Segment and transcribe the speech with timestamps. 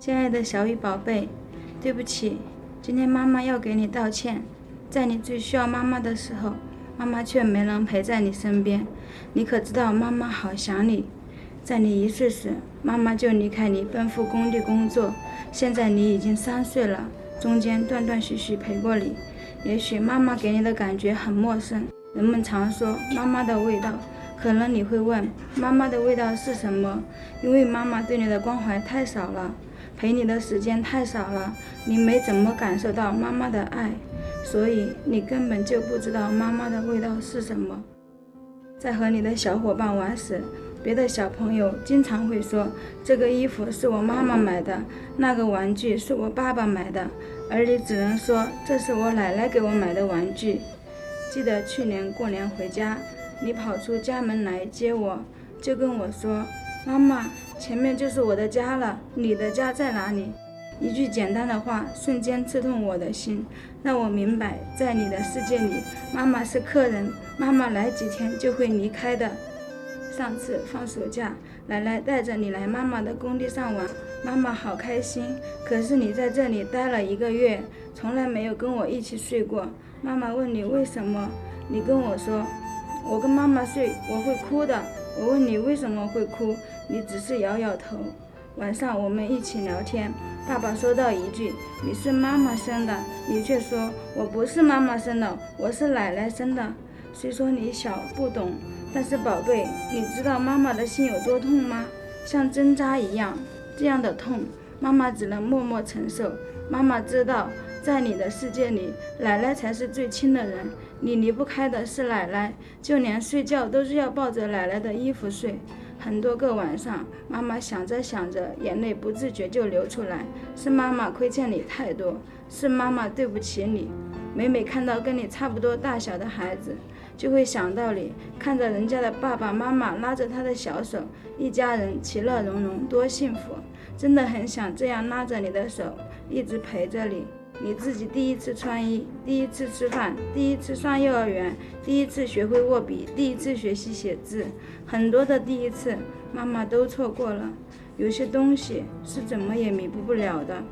[0.00, 1.28] 亲爱的小雨宝贝，
[1.82, 2.38] 对不起，
[2.80, 4.42] 今天妈妈要给你道歉。
[4.88, 6.54] 在你最需要妈妈的时候，
[6.96, 8.86] 妈妈却没能陪在你身边。
[9.34, 11.04] 你可知道妈妈好想你？
[11.62, 15.12] 在你一岁时，妈妈就离开你奔赴工地工作。
[15.52, 17.04] 现在你已经三岁了，
[17.38, 19.14] 中间断断续续陪过你。
[19.64, 21.86] 也许妈妈给你的感觉很陌生。
[22.14, 23.92] 人们常说妈妈的味道，
[24.40, 27.02] 可能你会问，妈妈的味道是什么？
[27.42, 29.54] 因为妈妈对你的关怀太少了。
[30.00, 31.54] 陪你的时间太少了，
[31.84, 33.90] 你没怎么感受到妈妈的爱，
[34.42, 37.84] 所以你根本就不知道妈妈的味道是什么。
[38.78, 40.40] 在和你的小伙伴玩时，
[40.82, 42.66] 别的小朋友经常会说
[43.04, 44.82] ：“这个衣服是我妈妈买的，
[45.18, 47.06] 那个玩具是我爸爸买的。”
[47.50, 50.62] 而你只能说：“这是我奶奶给我买的玩具。”
[51.30, 52.96] 记得去年过年回家，
[53.42, 55.22] 你跑出家门来接我，
[55.60, 56.42] 就跟我说。
[56.86, 57.26] 妈妈，
[57.58, 60.32] 前面就是我的家了，你的家在哪里？
[60.80, 63.44] 一句简单的话，瞬间刺痛我的心，
[63.82, 65.74] 让我明白，在你的世界里，
[66.12, 69.30] 妈妈是客人，妈妈来几天就会离开的。
[70.16, 71.34] 上次放暑假，
[71.66, 73.86] 奶奶带着你来妈妈的工地上玩，
[74.24, 75.22] 妈妈好开心。
[75.66, 77.60] 可是你在这里待了一个月，
[77.94, 79.66] 从来没有跟我一起睡过。
[80.00, 81.28] 妈妈问你为什么，
[81.68, 82.42] 你跟我说，
[83.06, 84.82] 我跟妈妈睡，我会哭的。
[85.20, 86.56] 我问你为什么会哭，
[86.88, 87.98] 你只是摇摇头。
[88.56, 90.10] 晚上我们一起聊天，
[90.48, 91.52] 爸爸说到一句
[91.84, 92.96] ：“你是妈妈生的。”
[93.28, 96.72] 你却说：“我不是妈妈生的，我是奶奶生的。”
[97.12, 98.52] 虽说你小不懂，
[98.94, 101.84] 但是宝贝，你知道妈妈的心有多痛吗？
[102.24, 103.36] 像针扎一样，
[103.76, 104.40] 这样的痛，
[104.80, 106.32] 妈妈只能默默承受。
[106.70, 107.50] 妈妈知道。
[107.82, 115.58] 在你的世界里，奶奶才是最亲的人，你离不开的是奶奶，就连睡觉都是要抱着奶奶的衣服睡。
[115.98, 120.24] 很多个晚上，妈妈想着想着，眼泪不自觉就流出来。
[120.56, 123.90] 是妈妈亏欠你太多，是妈妈对不起你。
[124.34, 126.76] 每每看到跟你差不多大小的孩子，
[127.16, 130.98] 就会想到你，看着人家的爸爸妈妈拉着他的小手，
[131.38, 133.56] 一家人其乐融融，多幸福！
[133.96, 135.84] 真的很想这样拉着你的手，
[136.28, 137.26] 一直陪着你。
[137.62, 141.54] 你自己第一次穿衣，第一次吃饭，第一次上幼儿园，
[141.84, 144.46] 第一次学会握笔，第一次学习写字，
[144.86, 145.96] 很多的第一次，
[146.32, 147.50] 妈妈都错过了。
[147.98, 150.62] 有些东西是怎么也弥补不了的。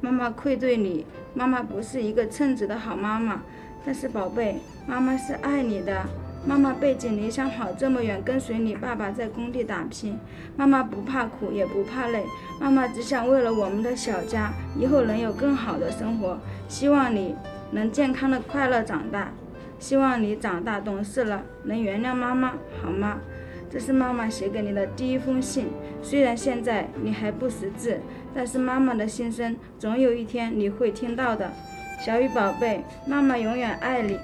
[0.00, 1.04] 妈妈愧对你，
[1.34, 3.42] 妈妈不是一个称职的好妈妈，
[3.84, 4.56] 但是宝贝，
[4.86, 6.06] 妈妈是爱你的。
[6.46, 10.16] 妈妈背井离乡跑这么远，跟随你爸爸在工地打拼。
[10.56, 12.22] 妈妈不怕苦，也不怕累。
[12.60, 16.38] 妈妈只想为了我们的小家，以后能有更好的生活。
[16.68, 17.34] 希望你
[17.72, 19.32] 能健康的、快乐长大。
[19.80, 23.18] 希望你长大懂事了，能原谅妈妈，好吗？
[23.68, 25.66] 这是妈妈写给你的第一封信。
[26.00, 27.98] 虽然现在你还不识字，
[28.32, 31.50] 但是妈妈的心声总有一天你会听到的。
[32.00, 34.16] 小雨宝贝，妈妈永远爱你。